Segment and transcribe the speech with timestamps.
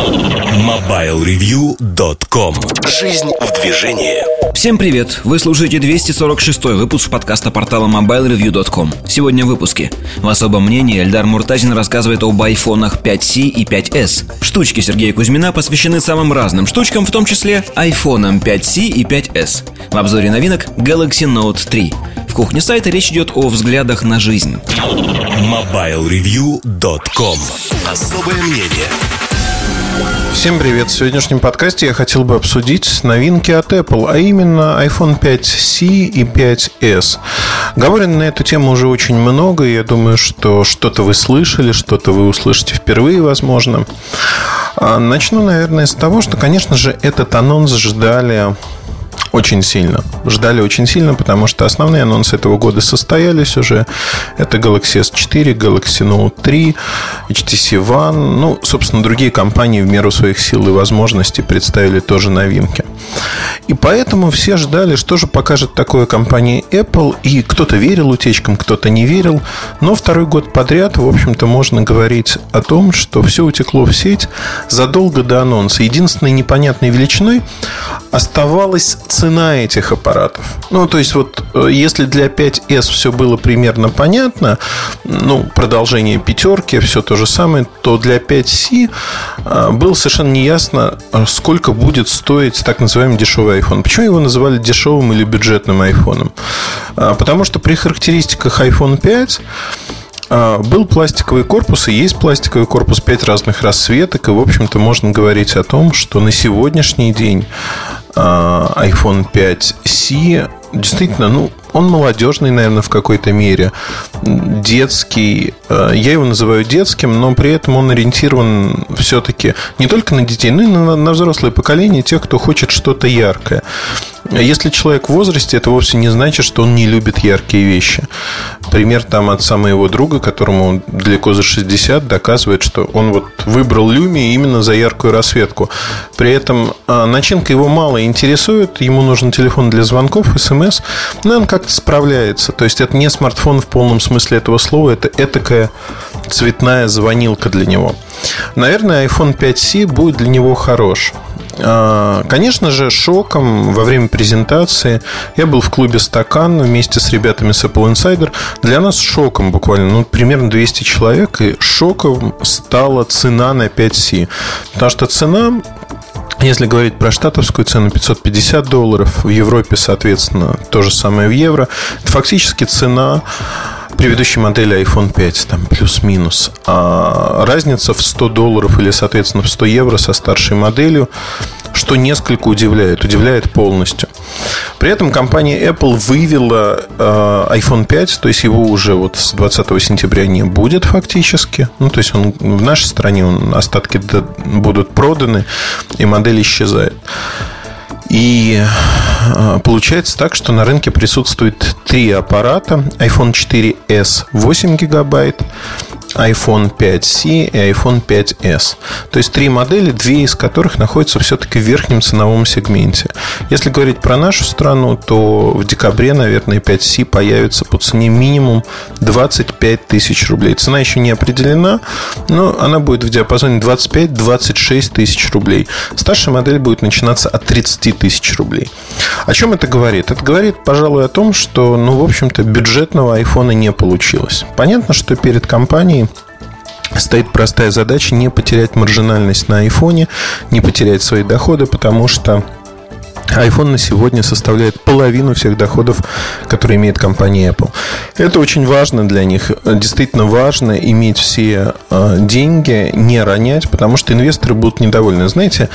[0.00, 2.54] MobileReview.com
[2.88, 4.24] Жизнь в движении.
[4.54, 5.20] Всем привет!
[5.24, 9.90] Вы слушаете 246 выпуск подкаста портала MobileReview.com Сегодня в выпуске.
[10.16, 16.00] В особом мнении Эльдар Муртазин рассказывает об айфонах 5C и 5S Штучки Сергея Кузьмина посвящены
[16.00, 21.68] самым разным штучкам, в том числе айфонам 5C и 5S В обзоре новинок Galaxy Note
[21.68, 21.92] 3
[22.26, 24.56] В кухне сайта речь идет о взглядах на жизнь.
[25.42, 27.38] MobileReview.com
[27.86, 28.88] Особое мнение
[30.32, 30.88] Всем привет!
[30.88, 36.24] В сегодняшнем подкасте я хотел бы обсудить новинки от Apple, а именно iPhone 5C и
[36.24, 37.18] 5S.
[37.76, 42.12] Говорено на эту тему уже очень много, и я думаю, что что-то вы слышали, что-то
[42.12, 43.84] вы услышите впервые, возможно.
[44.76, 48.54] А, начну, наверное, с того, что, конечно же, этот анонс ждали
[49.32, 49.99] очень сильно.
[50.26, 53.86] Ждали очень сильно, потому что основные анонсы этого года состоялись уже.
[54.36, 56.76] Это Galaxy S4, Galaxy Note 3,
[57.28, 58.36] HTC One.
[58.36, 62.84] Ну, собственно, другие компании в меру своих сил и возможностей представили тоже новинки.
[63.68, 67.16] И поэтому все ждали, что же покажет такое компания Apple.
[67.22, 69.40] И кто-то верил утечкам, кто-то не верил.
[69.80, 74.28] Но второй год подряд, в общем-то, можно говорить о том, что все утекло в сеть
[74.68, 75.82] задолго до анонса.
[75.82, 77.42] Единственной непонятной величиной
[78.10, 80.09] оставалась цена этих аппаратов.
[80.70, 84.58] Ну, то есть, вот э, если для 5S все было примерно понятно,
[85.04, 88.90] ну, продолжение пятерки, все то же самое, то для 5C
[89.44, 93.82] э, было совершенно неясно, э, сколько будет стоить так называемый дешевый iPhone.
[93.82, 96.32] Почему его называли дешевым или бюджетным iPhone?
[96.94, 99.40] Потому что при характеристиках iPhone 5
[100.68, 104.28] был пластиковый корпус и есть пластиковый корпус 5 разных расцветок.
[104.28, 107.46] И, в общем-то, можно говорить о том, что на сегодняшний день
[108.76, 113.72] iPhone 5C действительно, ну, он молодежный, наверное, в какой-то мере.
[114.22, 115.54] Детский.
[115.68, 120.50] А, я его называю детским, но при этом он ориентирован все-таки не только на детей,
[120.50, 123.62] но и на, на взрослое поколение, тех, кто хочет что-то яркое.
[124.30, 128.04] Если человек в возрасте, это вовсе не значит, что он не любит яркие вещи.
[128.70, 134.32] Пример там от моего друга, которому далеко за 60, доказывает, что он вот выбрал Люми
[134.34, 135.70] именно за яркую расцветку.
[136.16, 140.80] При этом а, начинка его мало интересует, ему нужен телефон для звонков, смс,
[141.24, 142.52] но он как-то справляется.
[142.52, 145.70] То есть это не смартфон в полном смысле этого слова, это этакая
[146.28, 147.94] цветная звонилка для него.
[148.54, 151.12] Наверное, iPhone 5C будет для него хорош.
[151.58, 155.02] А, конечно же, шоком во время презентации
[155.36, 158.32] я был в клубе «Стакан» вместе с ребятами с Apple Insider.
[158.62, 164.28] Для нас шоком буквально, ну, примерно 200 человек, и шоком стала цена на 5C.
[164.72, 165.60] Потому что цена
[166.42, 171.68] если говорить про штатовскую цену 550 долларов, в Европе, соответственно, то же самое в евро,
[172.02, 173.22] это фактически цена
[173.96, 176.50] предыдущей модели iPhone 5, там плюс-минус.
[176.66, 181.10] А разница в 100 долларов или, соответственно, в 100 евро со старшей моделью,
[181.80, 184.08] что несколько удивляет, удивляет полностью.
[184.78, 189.82] При этом компания Apple вывела э, iPhone 5, то есть его уже вот с 20
[189.82, 191.68] сентября не будет фактически.
[191.78, 194.00] Ну, то есть он в нашей стране он, остатки
[194.44, 195.44] будут проданы,
[195.98, 196.94] и модель исчезает.
[198.10, 198.60] И
[199.34, 202.84] а, получается так, что на рынке присутствует три аппарата.
[202.98, 205.40] iPhone 4s 8 гигабайт,
[206.14, 208.76] iPhone 5C и iPhone 5s.
[209.10, 213.10] То есть три модели, две из которых находятся все-таки в верхнем ценовом сегменте.
[213.50, 218.62] Если говорить про нашу страну, то в декабре, наверное, 5C появится по цене минимум
[219.00, 220.54] 25 тысяч рублей.
[220.54, 221.80] Цена еще не определена,
[222.28, 225.68] но она будет в диапазоне 25-26 тысяч рублей.
[225.96, 228.70] Старшая модель будет начинаться от 30 тысяч рублей.
[229.26, 230.10] О чем это говорит?
[230.10, 234.44] Это говорит, пожалуй, о том, что, ну, в общем-то, бюджетного айфона не получилось.
[234.56, 235.99] Понятно, что перед компанией
[236.96, 240.08] стоит простая задача не потерять маржинальность на айфоне,
[240.50, 242.44] не потерять свои доходы, потому что
[243.36, 245.98] iPhone на сегодня составляет половину всех доходов,
[246.48, 247.70] которые имеет компания Apple.
[248.16, 249.50] Это очень важно для них.
[249.64, 255.28] Действительно важно иметь все э, деньги, не ронять, потому что инвесторы будут недовольны.
[255.28, 255.68] Знаете,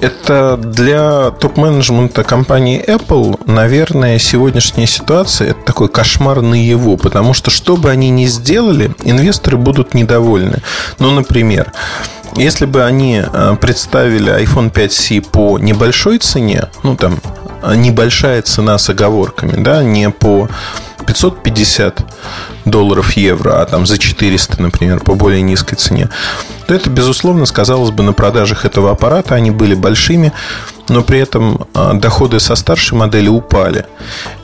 [0.00, 7.76] это для топ-менеджмента компании Apple, наверное, сегодняшняя ситуация– это такой кошмар наяву, потому что что
[7.76, 10.62] бы они ни сделали, инвесторы будут недовольны.
[10.98, 11.72] Ну, например,
[12.36, 17.18] если бы они э, представили iPhone 5C по небольшой цене, ну, там,
[17.74, 20.48] небольшая цена с оговорками, да, не по
[21.08, 22.04] 550
[22.66, 26.10] долларов евро, а там за 400, например, по более низкой цене,
[26.66, 29.34] то это, безусловно, сказалось бы на продажах этого аппарата.
[29.34, 30.34] Они были большими,
[30.88, 33.86] но при этом а, доходы со старшей модели упали.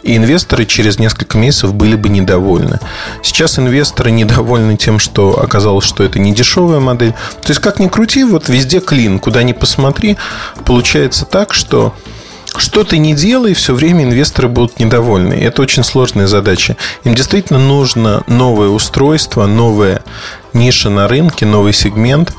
[0.03, 2.79] И инвесторы через несколько месяцев были бы недовольны.
[3.23, 7.13] Сейчас инвесторы недовольны тем, что оказалось, что это не дешевая модель.
[7.43, 10.17] То есть, как ни крути, вот везде клин, куда ни посмотри,
[10.65, 11.93] получается так, что
[12.57, 15.35] что ты не делай, все время инвесторы будут недовольны.
[15.35, 16.77] Это очень сложная задача.
[17.05, 20.03] Им действительно нужно новое устройство, новая
[20.53, 22.33] ниша на рынке, новый сегмент,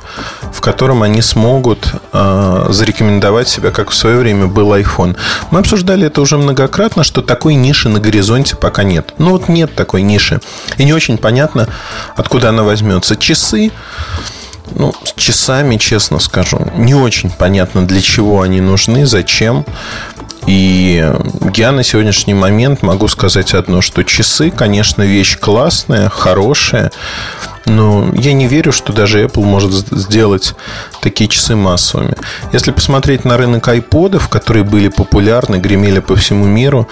[0.52, 5.18] в котором они смогут э, зарекомендовать себя, как в свое время был iPhone.
[5.52, 9.14] Мы обсуждали это уже многократно, что такой ниши на горизонте пока нет.
[9.18, 10.40] Ну вот нет такой ниши.
[10.78, 11.68] И не очень понятно,
[12.16, 13.18] откуда она возьмется.
[13.18, 13.72] Часы
[14.74, 19.66] ну, с часами, честно скажу, не очень понятно, для чего они нужны, зачем.
[20.48, 21.04] И
[21.56, 26.92] я на сегодняшний момент могу сказать одно, что часы, конечно, вещь классная, хорошая,
[27.66, 30.54] но я не верю, что даже Apple может сделать
[31.02, 32.16] такие часы массовыми.
[32.54, 36.88] Если посмотреть на рынок айподов, которые были популярны, гремели по всему миру,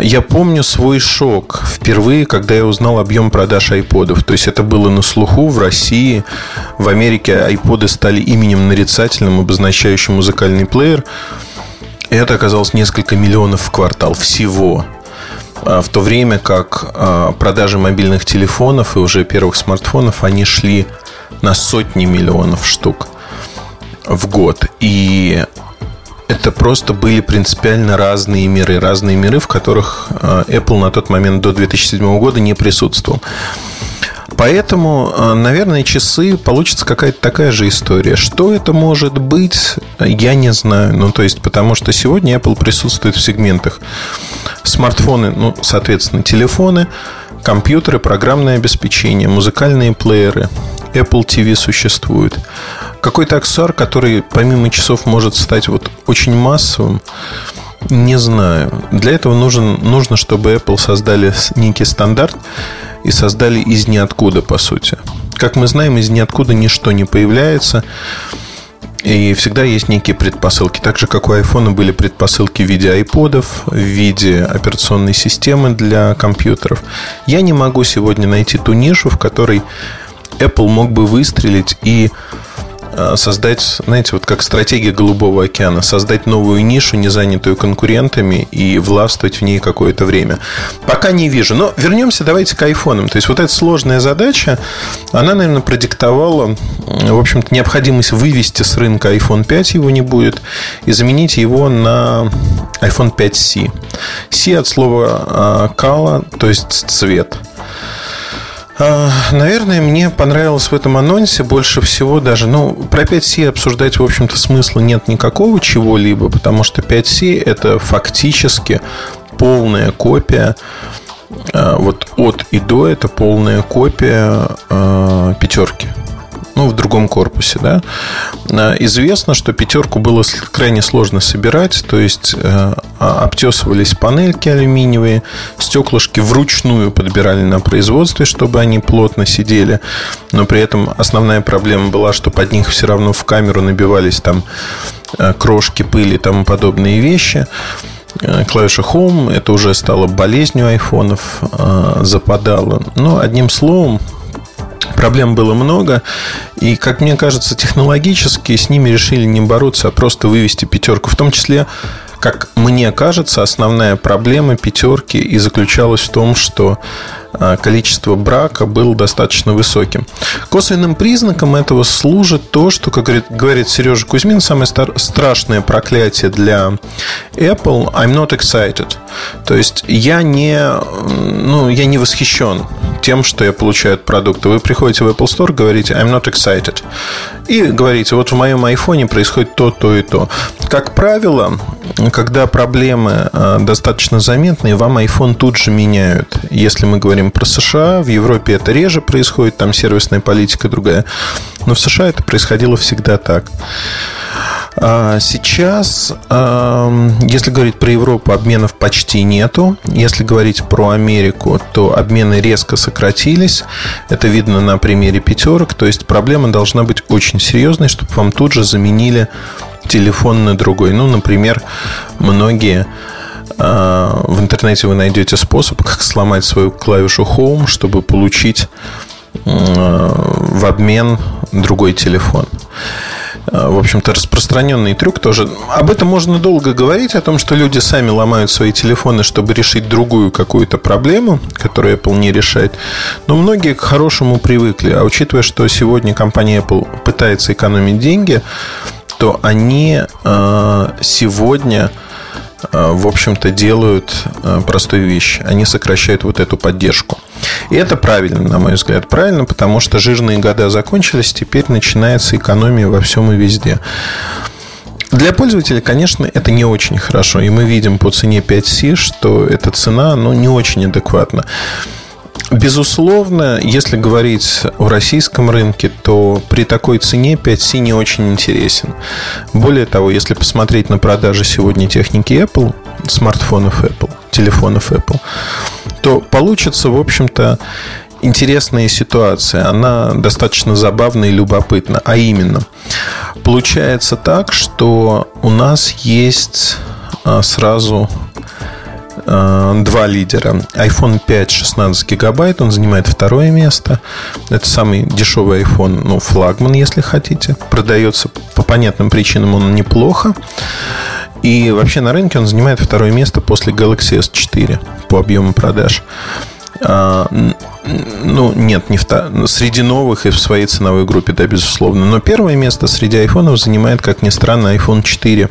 [0.00, 4.24] я помню свой шок впервые, когда я узнал объем продаж айподов.
[4.24, 6.24] То есть это было на слуху в России.
[6.78, 11.04] В Америке айподы стали именем нарицательным, обозначающим музыкальный плеер.
[12.10, 14.84] И это оказалось несколько миллионов в квартал всего.
[15.62, 20.86] А в то время как а, продажи мобильных телефонов и уже первых смартфонов, они шли
[21.42, 23.08] на сотни миллионов штук
[24.06, 24.66] в год.
[24.80, 25.44] И
[26.28, 28.78] это просто были принципиально разные миры.
[28.78, 33.20] Разные миры, в которых э, Apple на тот момент до 2007 года не присутствовал.
[34.36, 38.14] Поэтому, э, наверное, часы получится какая-то такая же история.
[38.14, 40.96] Что это может быть, я не знаю.
[40.96, 43.80] Ну, то есть, потому что сегодня Apple присутствует в сегментах
[44.62, 46.86] смартфоны, ну, соответственно, телефоны,
[47.42, 50.48] компьютеры, программное обеспечение, музыкальные плееры,
[50.92, 52.38] Apple TV существует.
[53.00, 57.00] Какой-то аксессуар, который помимо часов может стать вот очень массовым,
[57.90, 58.72] не знаю.
[58.90, 62.36] Для этого нужен, нужно, чтобы Apple создали некий стандарт
[63.04, 64.98] и создали из ниоткуда, по сути.
[65.36, 67.84] Как мы знаем, из ниоткуда ничто не появляется.
[69.04, 70.80] И всегда есть некие предпосылки.
[70.80, 76.14] Так же, как у iPhone были предпосылки в виде айподов, в виде операционной системы для
[76.16, 76.82] компьютеров.
[77.26, 79.62] Я не могу сегодня найти ту нишу, в которой
[80.40, 82.10] Apple мог бы выстрелить и
[83.16, 89.36] создать, знаете, вот как стратегия Голубого океана, создать новую нишу, не занятую конкурентами, и властвовать
[89.36, 90.38] в ней какое-то время.
[90.86, 91.54] Пока не вижу.
[91.54, 93.08] Но вернемся давайте к айфонам.
[93.08, 94.58] То есть вот эта сложная задача,
[95.12, 96.56] она, наверное, продиктовала,
[96.86, 100.40] в общем-то, необходимость вывести с рынка iPhone 5, его не будет,
[100.86, 102.30] и заменить его на
[102.80, 103.70] iPhone 5C.
[104.30, 107.36] C от слова color, а, то есть цвет.
[108.80, 114.04] А, наверное, мне понравилось в этом анонсе больше всего даже, ну, про 5C обсуждать, в
[114.04, 118.80] общем-то, смысла нет никакого чего-либо, потому что 5C это фактически
[119.36, 120.54] полная копия
[121.52, 125.88] а, вот от и до это полная копия э, пятерки
[126.58, 127.80] ну, в другом корпусе, да.
[128.50, 135.22] А, известно, что пятерку было крайне сложно собирать, то есть э, а, обтесывались панельки алюминиевые,
[135.60, 139.78] стеклышки вручную подбирали на производстве, чтобы они плотно сидели,
[140.32, 144.42] но при этом основная проблема была, что под них все равно в камеру набивались там
[145.16, 147.46] э, крошки, пыли и тому подобные вещи
[148.20, 151.40] э, клавиша Home это уже стало болезнью айфонов,
[152.00, 152.82] западало.
[152.96, 154.00] Но одним словом,
[154.96, 156.02] Проблем было много,
[156.60, 161.10] и, как мне кажется, технологически с ними решили не бороться, а просто вывести пятерку.
[161.10, 161.66] В том числе,
[162.20, 166.78] как мне кажется, основная проблема пятерки и заключалась в том, что
[167.60, 170.06] количество брака было достаточно высоким.
[170.48, 176.72] Косвенным признаком этого служит то, что, как говорит, говорит Сережа Кузьмин, самое страшное проклятие для
[177.34, 178.96] Apple I'm not excited.
[179.44, 180.60] То есть я не,
[181.10, 182.64] ну, я не восхищен
[183.02, 184.48] тем, что я получаю от продукта.
[184.48, 186.82] Вы приходите в Apple Store, говорите I'm not excited.
[187.48, 190.28] И говорите, вот в моем айфоне происходит то, то и то.
[190.68, 191.58] Как правило,
[192.12, 196.38] когда проблемы а, достаточно заметные, вам iPhone тут же меняют.
[196.50, 198.02] Если мы говорим говорим про США.
[198.02, 201.04] В Европе это реже происходит, там сервисная политика другая.
[201.66, 203.50] Но в США это происходило всегда так.
[204.80, 209.76] А сейчас, если говорить про Европу, обменов почти нету.
[209.84, 213.64] Если говорить про Америку, то обмены резко сократились.
[214.08, 215.74] Это видно на примере пятерок.
[215.74, 219.26] То есть проблема должна быть очень серьезной, чтобы вам тут же заменили
[219.88, 220.92] телефон на другой.
[220.92, 221.60] Ну, например,
[222.20, 222.86] многие
[223.58, 228.68] в интернете вы найдете способ, как сломать свою клавишу Home, чтобы получить
[229.44, 231.18] в обмен
[231.52, 232.46] другой телефон.
[233.50, 235.48] А, в общем-то, распространенный трюк тоже.
[235.74, 239.88] Об этом можно долго говорить, о том, что люди сами ломают свои телефоны, чтобы решить
[239.88, 242.74] другую какую-то проблему, которую Apple не решает.
[243.26, 244.90] Но многие к хорошему привыкли.
[244.92, 248.42] А учитывая, что сегодня компания Apple пытается экономить деньги,
[249.18, 251.90] то они а, сегодня
[252.72, 255.40] в общем-то, делают э, простую вещь.
[255.44, 257.18] Они сокращают вот эту поддержку.
[257.70, 259.08] И это правильно, на мой взгляд.
[259.08, 263.78] Правильно, потому что жирные года закончились, теперь начинается экономия во всем и везде.
[265.10, 267.40] Для пользователя, конечно, это не очень хорошо.
[267.40, 271.46] И мы видим по цене 5C, что эта цена ну, не очень адекватна.
[272.50, 278.94] Безусловно, если говорить о российском рынке, то при такой цене 5C не очень интересен.
[279.52, 282.74] Более того, если посмотреть на продажи сегодня техники Apple,
[283.06, 285.20] смартфонов Apple, телефонов Apple,
[286.00, 287.58] то получится, в общем-то,
[288.22, 289.68] интересная ситуация.
[289.68, 292.00] Она достаточно забавная и любопытна.
[292.04, 292.62] А именно,
[293.44, 296.78] получается так, что у нас есть
[297.24, 298.08] а, сразу
[299.26, 300.62] два лидера.
[300.74, 304.00] iPhone 5 16 гигабайт, он занимает второе место.
[304.50, 307.56] Это самый дешевый iPhone, ну, флагман, если хотите.
[307.70, 310.34] Продается по понятным причинам он неплохо.
[311.42, 316.02] И вообще на рынке он занимает второе место после Galaxy S4 по объему продаж.
[318.24, 319.30] Ну, нет, не в та...
[319.46, 322.04] среди новых и в своей ценовой группе, да, безусловно.
[322.04, 325.48] Но первое место среди айфонов занимает, как ни странно, iPhone 4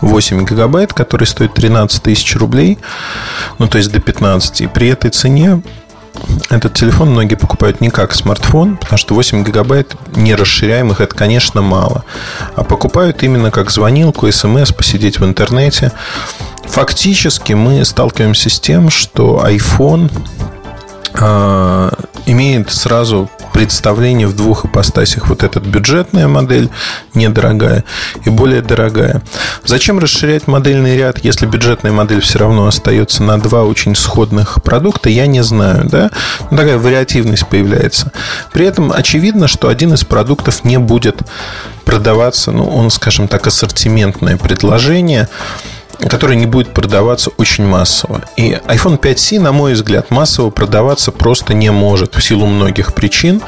[0.00, 2.78] 8 гигабайт, который стоит 13 тысяч рублей,
[3.58, 4.62] ну, то есть до 15.
[4.62, 5.62] И при этой цене
[6.50, 12.04] этот телефон многие покупают не как смартфон, потому что 8 гигабайт нерасширяемых это, конечно, мало.
[12.54, 15.92] А покупают именно как звонилку, смс, посидеть в интернете.
[16.64, 20.10] Фактически мы сталкиваемся с тем, что iPhone
[22.26, 25.28] имеет сразу представление в двух ипостасях.
[25.28, 26.68] Вот эта бюджетная модель,
[27.14, 27.84] недорогая,
[28.26, 29.22] и более дорогая.
[29.64, 35.08] Зачем расширять модельный ряд, если бюджетная модель все равно остается на два очень сходных продукта,
[35.08, 35.88] я не знаю.
[35.88, 36.10] Да?
[36.50, 38.12] Ну, такая вариативность появляется.
[38.52, 41.22] При этом очевидно, что один из продуктов не будет
[41.86, 45.28] продаваться, ну, он, скажем так, ассортиментное предложение
[46.08, 48.22] который не будет продаваться очень массово.
[48.36, 53.42] И iPhone 5C, на мой взгляд, массово продаваться просто не может в силу многих причин.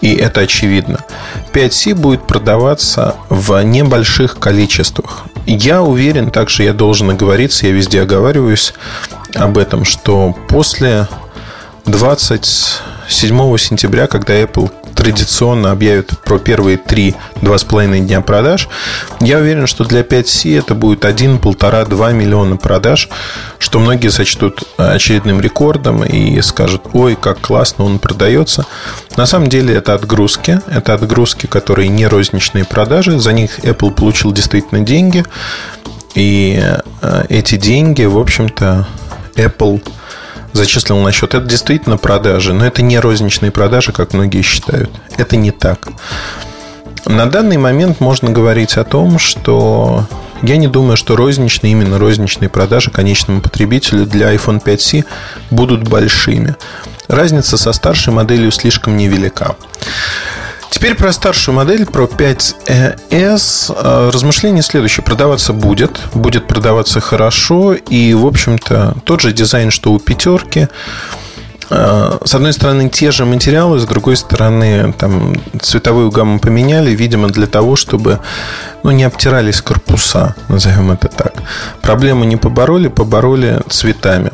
[0.00, 1.04] И это очевидно.
[1.52, 5.24] 5C будет продаваться в небольших количествах.
[5.46, 8.74] Я уверен, также я должен оговориться, я везде оговариваюсь
[9.34, 11.08] об этом, что после
[13.08, 18.68] 27 сентября, когда Apple традиционно объявят про первые три, два с половиной дня продаж,
[19.20, 23.08] я уверен, что для 5C это будет 1, полтора, 2 миллиона продаж,
[23.60, 28.66] что многие сочтут очередным рекордом и скажут, ой, как классно он продается.
[29.16, 34.32] На самом деле это отгрузки, это отгрузки, которые не розничные продажи, за них Apple получил
[34.32, 35.24] действительно деньги,
[36.16, 36.60] и
[37.02, 38.88] э, эти деньги, в общем-то,
[39.36, 39.80] Apple
[40.56, 41.34] зачислил на счет.
[41.34, 44.90] Это действительно продажи, но это не розничные продажи, как многие считают.
[45.16, 45.88] Это не так.
[47.04, 50.06] На данный момент можно говорить о том, что
[50.42, 55.04] я не думаю, что розничные, именно розничные продажи конечному потребителю для iPhone 5C
[55.50, 56.56] будут большими.
[57.06, 59.56] Разница со старшей моделью слишком невелика.
[60.76, 63.74] Теперь про старшую модель, про 5S.
[63.74, 65.02] Э, размышление следующее.
[65.02, 65.98] Продаваться будет.
[66.12, 67.72] Будет продаваться хорошо.
[67.72, 70.68] И, в общем-то, тот же дизайн, что у пятерки.
[71.70, 77.28] Э, с одной стороны, те же материалы, с другой стороны, там цветовую гамму поменяли, видимо,
[77.28, 78.20] для того, чтобы
[78.82, 81.32] ну, не обтирались корпуса, назовем это так.
[81.80, 84.30] Проблему не побороли, побороли цветами.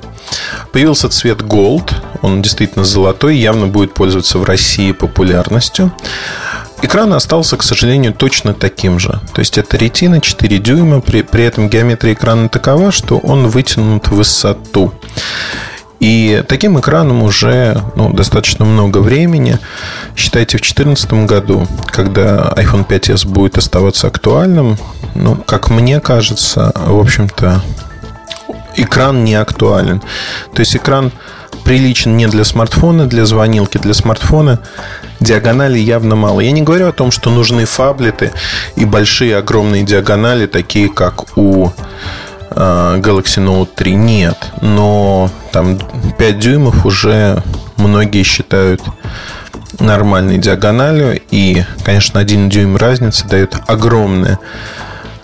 [0.73, 5.93] Появился цвет Gold, он действительно золотой, явно будет пользоваться в России популярностью.
[6.81, 9.21] Экран остался, к сожалению, точно таким же.
[9.35, 14.09] То есть это ретина 4 дюйма, при, при этом геометрия экрана такова, что он вытянут
[14.09, 14.93] в высоту.
[16.01, 19.61] И таким экраном уже ну, достаточно много времени.
[20.17, 24.79] Считайте, в 2014 году, когда iPhone 5s будет оставаться актуальным,
[25.15, 27.63] ну, как мне кажется, в общем-то,
[28.75, 30.01] экран не актуален.
[30.53, 31.13] То есть экран
[31.65, 34.59] приличен не для смартфона, для звонилки, для смартфона
[35.21, 36.41] диагонали явно мало.
[36.41, 38.33] Я не говорю о том, что нужны фаблеты
[38.77, 41.71] и большие огромные диагонали, такие как у
[42.51, 43.95] э, Galaxy Note 3.
[43.95, 45.79] Нет, но там
[46.19, 47.43] 5 дюймов уже
[47.77, 48.83] многие считают
[49.79, 51.21] нормальной диагональю.
[51.31, 54.39] И, конечно, один дюйм разницы дает огромное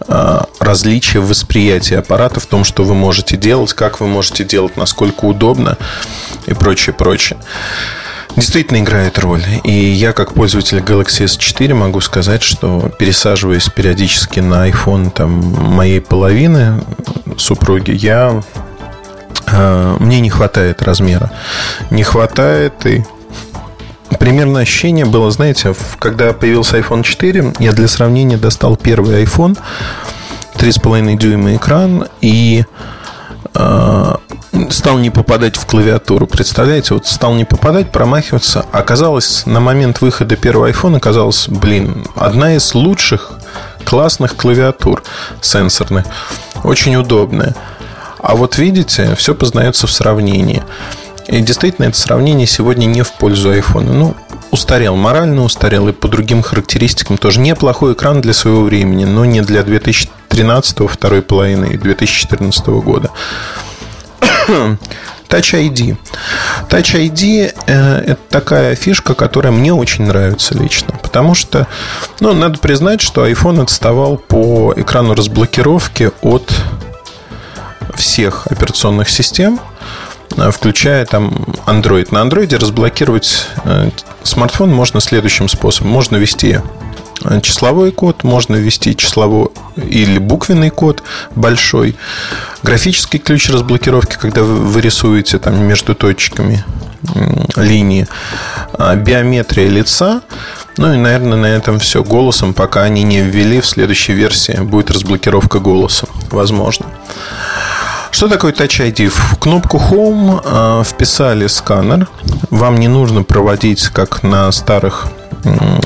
[0.06, 4.76] а, различия в восприятии аппарата, в том, что вы можете делать, как вы можете делать,
[4.76, 5.76] насколько удобно
[6.46, 7.38] и прочее, прочее.
[8.36, 9.42] Действительно играет роль.
[9.64, 16.00] И я, как пользователь Galaxy S4, могу сказать, что пересаживаясь периодически на iPhone там, моей
[16.00, 16.80] половины
[17.36, 18.42] супруги, я
[19.46, 21.32] а, мне не хватает размера.
[21.90, 23.04] Не хватает и
[24.18, 29.58] Примерно ощущение было, знаете, когда появился iPhone 4, я для сравнения достал первый iPhone,
[30.56, 32.64] 3,5 дюйма экран и
[33.54, 34.14] э,
[34.70, 36.26] стал не попадать в клавиатуру.
[36.26, 38.64] Представляете, вот стал не попадать, промахиваться.
[38.72, 43.32] Оказалось, на момент выхода первого iPhone оказалось, блин, одна из лучших
[43.84, 45.02] классных клавиатур
[45.40, 46.06] сенсорных.
[46.64, 47.54] Очень удобная.
[48.20, 50.62] А вот видите, все познается в сравнении.
[51.28, 53.92] И действительно, это сравнение сегодня не в пользу iPhone.
[53.92, 54.16] Ну,
[54.50, 57.40] устарел, морально устарел и по другим характеристикам тоже.
[57.40, 63.10] Неплохой экран для своего времени, но не для 2013 второй половины и 2014 года.
[65.28, 65.98] Touch ID.
[66.70, 70.94] Touch ID э, это такая фишка, которая мне очень нравится лично.
[71.02, 71.66] Потому что,
[72.20, 76.50] ну, надо признать, что iPhone отставал по экрану разблокировки от
[77.94, 79.60] всех операционных систем.
[80.36, 81.30] Э, включая там
[81.66, 82.08] Android.
[82.10, 83.90] На Android разблокировать э,
[84.22, 85.90] смартфон можно следующим способом.
[85.92, 86.58] Можно ввести
[87.24, 91.02] э, числовой код, можно ввести числовой или буквенный код
[91.34, 91.96] большой,
[92.62, 96.64] графический ключ разблокировки, когда вы рисуете там между точками
[97.56, 98.08] линии,
[98.72, 100.22] а, биометрия лица,
[100.76, 102.02] ну и, наверное, на этом все.
[102.02, 106.08] Голосом, пока они не ввели, в следующей версии будет разблокировка голосом.
[106.30, 106.86] Возможно.
[108.10, 109.08] Что такое Touch ID?
[109.08, 112.08] В кнопку Home э, вписали сканер.
[112.50, 115.08] Вам не нужно проводить, как на старых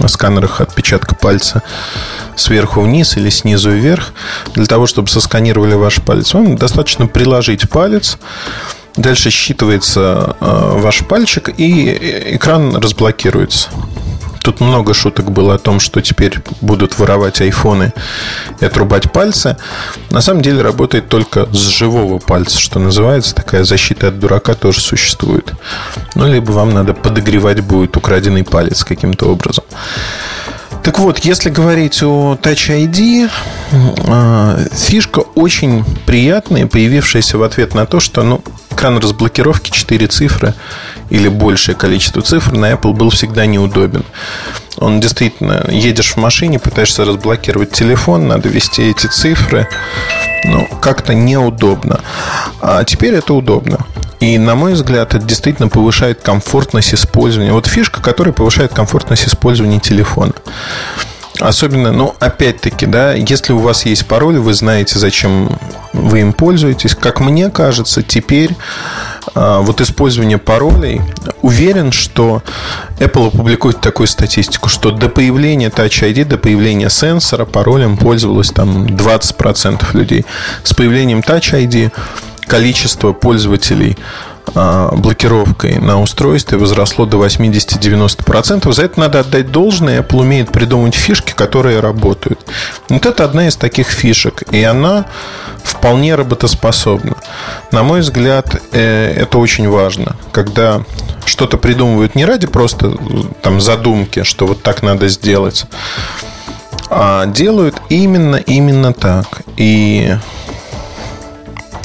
[0.09, 1.63] сканерах отпечатка пальца
[2.37, 4.13] сверху вниз или снизу вверх.
[4.55, 8.19] Для того, чтобы сосканировали ваш палец, вам достаточно приложить палец.
[8.97, 13.71] Дальше считывается э, ваш пальчик, и э, экран разблокируется.
[14.43, 17.93] Тут много шуток было о том, что теперь будут воровать айфоны
[18.61, 19.57] и отрубать пальцы.
[20.11, 23.35] На самом деле работает только с живого пальца, что называется.
[23.35, 25.53] Такая защита от дурака тоже существует.
[26.17, 29.65] Ну, либо вам надо подогревать будет украденный палец каким-то образом.
[30.83, 33.31] Так вот, если говорить о Touch ID,
[34.09, 40.55] а, фишка очень приятная, появившаяся в ответ на то, что ну, экран разблокировки 4 цифры
[41.11, 44.05] или большее количество цифр на Apple был всегда неудобен.
[44.79, 49.69] Он действительно, едешь в машине, пытаешься разблокировать телефон, надо ввести эти цифры.
[50.45, 52.01] Ну, как-то неудобно.
[52.61, 53.79] А теперь это удобно.
[54.21, 57.53] И, на мой взгляд, это действительно повышает комфортность использования.
[57.53, 60.33] Вот фишка, которая повышает комфортность использования телефона.
[61.43, 65.59] Особенно, ну, опять-таки, да, если у вас есть пароль, вы знаете, зачем
[65.93, 66.95] вы им пользуетесь.
[66.95, 68.55] Как мне кажется, теперь
[69.35, 71.01] а, вот использование паролей,
[71.43, 72.45] уверен, что
[73.01, 78.87] Apple опубликует такую статистику, что до появления Touch ID, до появления сенсора паролем пользовалось там
[78.87, 80.25] 20% людей.
[80.63, 81.91] С появлением Touch ID
[82.47, 83.99] количество пользователей
[84.55, 88.73] блокировкой на устройстве возросло до 80-90%.
[88.73, 90.03] За это надо отдать должное.
[90.03, 92.41] Apple умеет придумать фишки, которые работают.
[92.89, 94.43] Вот это одна из таких фишек.
[94.51, 95.07] И она
[95.63, 97.17] вполне работоспособна.
[97.71, 100.17] На мой взгляд, э, это очень важно.
[100.33, 100.83] Когда
[101.25, 102.97] что-то придумывают не ради просто
[103.43, 105.67] там задумки, что вот так надо сделать,
[106.91, 109.43] а делают именно, именно так.
[109.57, 110.15] И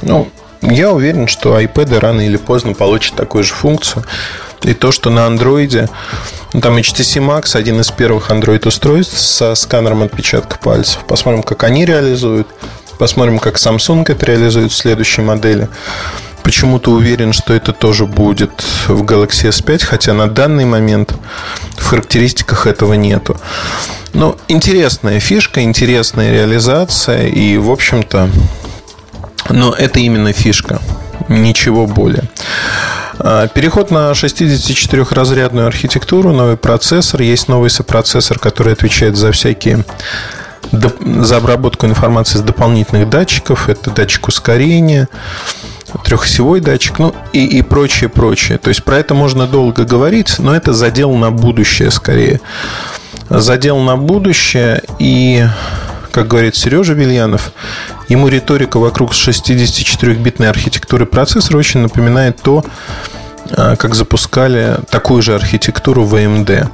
[0.02, 0.28] ну,
[0.72, 4.04] я уверен, что iPad рано или поздно получат такую же функцию.
[4.64, 5.88] И то, что на андроиде
[6.54, 11.04] ну, там HTC Max один из первых Android устройств со сканером отпечатка пальцев.
[11.08, 12.48] Посмотрим, как они реализуют.
[12.98, 15.70] Посмотрим, как Samsung это реализует в следующей модели.
[16.42, 21.14] Почему-то уверен, что это тоже будет в Galaxy S5, хотя на данный момент
[21.76, 23.38] в характеристиках этого нету.
[24.14, 28.30] Но интересная фишка, интересная реализация, и, в общем-то,
[29.50, 30.80] но это именно фишка,
[31.28, 32.24] ничего более.
[33.20, 37.22] А, переход на 64-разрядную архитектуру, новый процессор.
[37.22, 39.84] Есть новый сопроцессор, который отвечает за всякие
[40.72, 43.70] за обработку информации с дополнительных датчиков.
[43.70, 45.08] Это датчик ускорения,
[46.04, 48.58] трехосевой датчик, ну и, и прочее, прочее.
[48.58, 52.42] То есть про это можно долго говорить, но это задел на будущее скорее.
[53.30, 55.46] Задел на будущее и
[56.12, 57.52] как говорит Сережа Вильянов,
[58.08, 62.64] ему риторика вокруг 64-битной архитектуры процессора очень напоминает то,
[63.56, 66.68] а, как запускали такую же архитектуру в AMD.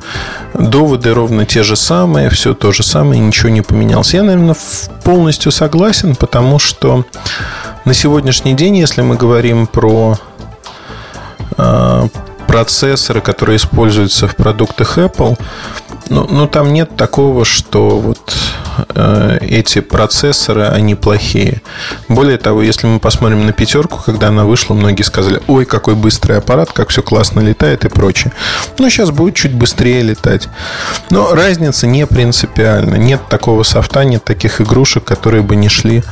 [0.54, 4.14] Доводы ровно те же самые, все то же самое, ничего не поменялось.
[4.14, 4.56] Я, наверное,
[5.04, 7.06] полностью согласен, потому что
[7.86, 10.18] на сегодняшний день, если мы говорим про
[11.58, 12.08] а,
[12.48, 15.38] процессоры, которые используются в продуктах Apple,
[16.10, 18.63] ну, ну там нет такого, что вот э,
[19.42, 21.62] эти процессоры, они плохие.
[22.08, 26.38] Более того, если мы посмотрим на пятерку, когда она вышла, многие сказали, ой, какой быстрый
[26.38, 28.34] аппарат, как все классно летает и прочее.
[28.80, 30.50] Но сейчас будет чуть быстрее летать.
[31.10, 32.96] Но разница не принципиальна.
[32.96, 36.04] Нет такого софта, нет таких игрушек, которые бы не шли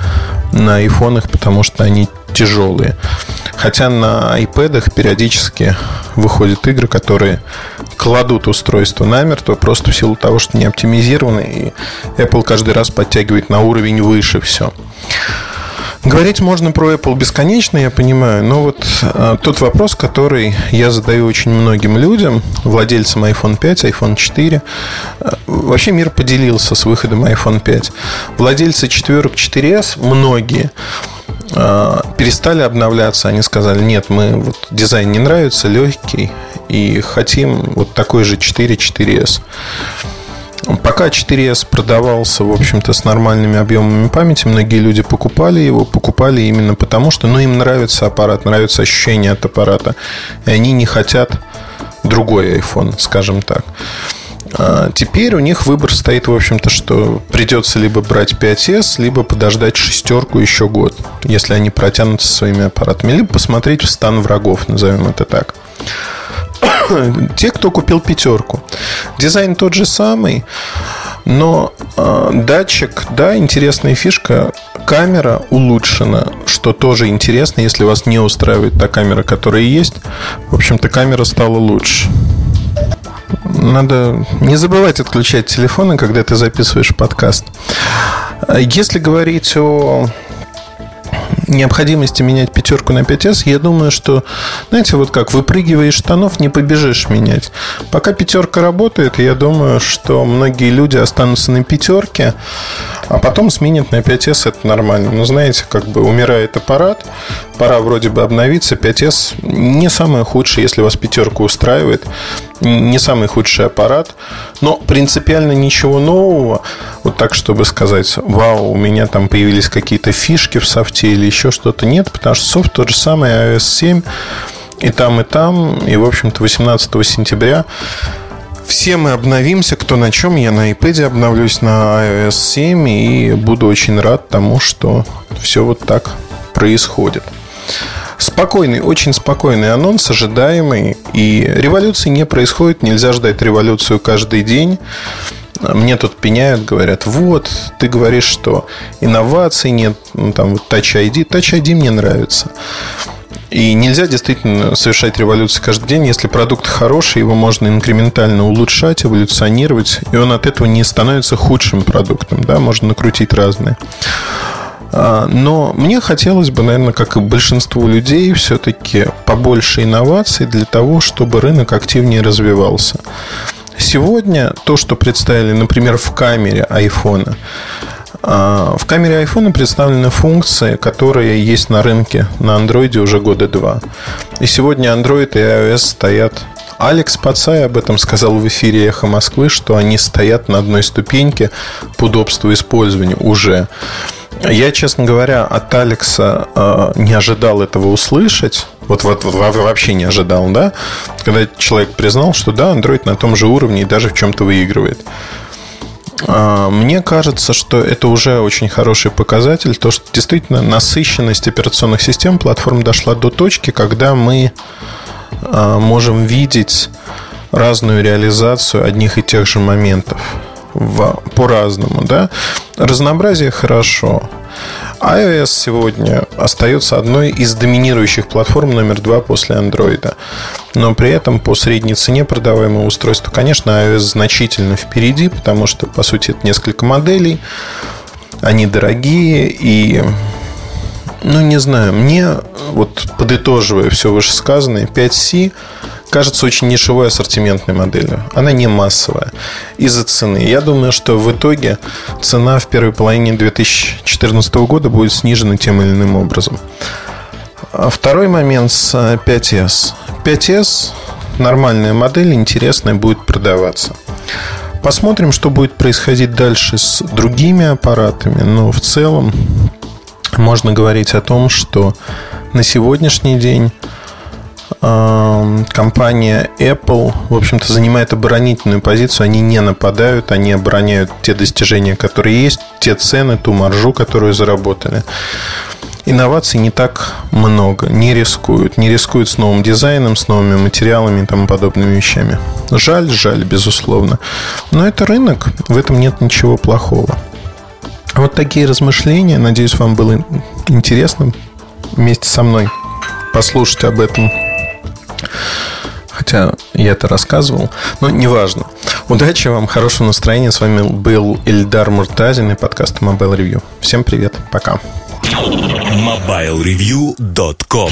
[0.52, 2.96] на айфонах, потому что они тяжелые.
[3.56, 5.76] Хотя на iPad периодически
[6.16, 7.42] выходят игры, которые
[7.98, 11.74] кладут устройство намертво просто в силу того, что не оптимизированы,
[12.18, 14.74] и Apple каждый раз подтягивает на уровень выше все.
[16.04, 21.28] Говорить можно про Apple бесконечно, я понимаю, но вот а, тот вопрос, который я задаю
[21.28, 24.64] очень многим людям, владельцам iPhone 5, iPhone 4,
[25.20, 27.92] а, вообще мир поделился с выходом iPhone 5.
[28.40, 30.72] Владельцы четверок 4S, многие,
[31.52, 33.28] перестали обновляться.
[33.28, 36.32] Они сказали, нет, мы вот дизайн не нравится, легкий,
[36.70, 39.42] и хотим вот такой же 4 4S.
[40.84, 46.76] Пока 4S продавался, в общем-то, с нормальными объемами памяти, многие люди покупали его, покупали именно
[46.76, 49.96] потому, что ну, им нравится аппарат, нравится ощущение от аппарата,
[50.46, 51.32] и они не хотят
[52.04, 53.66] другой iPhone, скажем так.
[54.54, 59.78] А теперь у них выбор стоит, в общем-то, что придется либо брать 5S, либо подождать
[59.78, 65.26] шестерку еще год, если они протянутся своими аппаратами, либо посмотреть в стан врагов, назовем это
[65.26, 65.56] так.
[67.38, 68.62] Те, кто купил пятерку.
[69.18, 70.44] Дизайн тот же самый,
[71.26, 74.52] но э, датчик, да, интересная фишка.
[74.86, 79.96] Камера улучшена, что тоже интересно, если вас не устраивает та камера, которая есть.
[80.50, 82.08] В общем-то, камера стала лучше.
[83.44, 87.46] Надо не забывать отключать телефоны, когда ты записываешь подкаст.
[88.58, 90.08] Если говорить о
[91.48, 94.24] необходимости менять пятерку на 5S, я думаю, что,
[94.70, 97.52] знаете, вот как, выпрыгивая из штанов, не побежишь менять.
[97.92, 102.34] Пока пятерка работает, я думаю, что многие люди останутся на пятерке,
[103.10, 105.12] а потом сменят на 5S, это нормально.
[105.12, 107.06] Но знаете, как бы умирает аппарат,
[107.58, 108.76] пора вроде бы обновиться.
[108.76, 112.06] 5S не самое худшее, если вас пятерка устраивает,
[112.62, 114.16] не самый худший аппарат,
[114.62, 116.62] но принципиально ничего нового,
[117.04, 121.52] вот так, чтобы сказать, вау, у меня там появились какие-то фишки в софте или еще
[121.52, 124.02] что-то, нет, потому что софт тот же самый iOS 7,
[124.80, 127.66] и там, и там, и, в общем-то, 18 сентября
[128.66, 130.38] все мы обновимся, кто на чем.
[130.38, 135.06] Я на iPad обновлюсь на iOS 7 и буду очень рад тому, что
[135.42, 136.12] все вот так
[136.54, 137.24] происходит.
[138.22, 140.96] Спокойный, очень спокойный анонс, ожидаемый.
[141.12, 144.78] И революции не происходит, нельзя ждать революцию каждый день.
[145.60, 148.68] Мне тут пеняют, говорят, вот, ты говоришь, что
[149.00, 151.28] инноваций нет, ну, там вот Touch ID.
[151.28, 152.52] Touch ID мне нравится.
[153.50, 156.06] И нельзя действительно совершать революцию каждый день.
[156.06, 161.82] Если продукт хороший, его можно инкрементально улучшать, эволюционировать, и он от этого не становится худшим
[161.82, 162.44] продуктом.
[162.44, 162.60] Да?
[162.60, 163.78] Можно накрутить разные.
[164.92, 171.00] А, но мне хотелось бы, наверное, как и большинству людей, все-таки побольше инноваций для того,
[171.00, 173.00] чтобы рынок активнее развивался.
[173.78, 177.36] Сегодня то, что представили, например, в камере айфона,
[178.22, 183.80] а, в камере айфона представлены функции, которые есть на рынке на андроиде уже года два.
[184.40, 186.34] И сегодня Android и iOS стоят
[186.78, 191.52] Алекс Пацай об этом сказал в эфире «Эхо Москвы», что они стоят на одной ступеньке
[191.98, 193.68] по удобству использования уже.
[194.50, 198.68] Я, честно говоря, от Алекса э, не ожидал этого услышать.
[198.82, 200.74] Вот, вот, вот вообще не ожидал, да?
[201.24, 205.00] Когда человек признал, что да, Android на том же уровне и даже в чем-то выигрывает.
[206.28, 212.40] Э, мне кажется, что это уже очень хороший показатель, то, что действительно насыщенность операционных систем
[212.40, 214.52] платформ дошла до точки, когда мы
[215.42, 216.90] э, можем видеть
[217.52, 220.20] разную реализацию одних и тех же моментов
[220.74, 222.30] в, по-разному, да.
[222.78, 224.30] Разнообразие хорошо.
[225.00, 230.14] iOS сегодня остается одной из доминирующих платформ номер два после Android.
[230.76, 236.04] Но при этом по средней цене продаваемого устройства, конечно, iOS значительно впереди, потому что, по
[236.04, 237.40] сути, это несколько моделей.
[238.42, 240.02] Они дорогие и
[241.24, 242.38] ну, не знаю, мне,
[242.72, 245.52] вот подытоживая все вышесказанное, 5C
[246.10, 248.24] кажется очень нишевой ассортиментной моделью.
[248.34, 249.32] Она не массовая
[249.78, 250.38] из-за цены.
[250.38, 251.78] Я думаю, что в итоге
[252.22, 256.58] цена в первой половине 2014 года будет снижена тем или иным образом.
[257.72, 259.94] А второй момент с 5S.
[260.26, 260.92] 5S
[261.40, 263.96] нормальная модель, интересная, будет продаваться.
[264.84, 268.42] Посмотрим, что будет происходить дальше с другими аппаратами.
[268.42, 269.32] Но в целом
[270.38, 271.94] можно говорить о том, что
[272.54, 273.72] на сегодняшний день
[274.82, 279.26] э, компания Apple, в общем-то, занимает оборонительную позицию.
[279.26, 285.04] Они не нападают, они обороняют те достижения, которые есть, те цены, ту маржу, которую заработали
[286.06, 288.78] инноваций не так много, не рискуют.
[288.78, 292.38] Не рискуют с новым дизайном, с новыми материалами и тому подобными вещами.
[292.72, 294.20] Жаль, жаль, безусловно.
[294.72, 297.18] Но это рынок, в этом нет ничего плохого.
[298.16, 299.38] Вот такие размышления.
[299.38, 300.26] Надеюсь, вам было
[300.68, 301.32] интересно
[301.94, 302.68] вместе со мной
[303.34, 304.32] послушать об этом.
[306.10, 307.70] Хотя я это рассказывал,
[308.00, 308.66] но неважно.
[309.10, 310.52] Удачи вам, хорошего настроения.
[310.52, 313.64] С вами был Эльдар Муртазин и подкаст Mobile Review.
[313.80, 314.80] Всем привет, пока.
[315.22, 317.90] MobileReview.com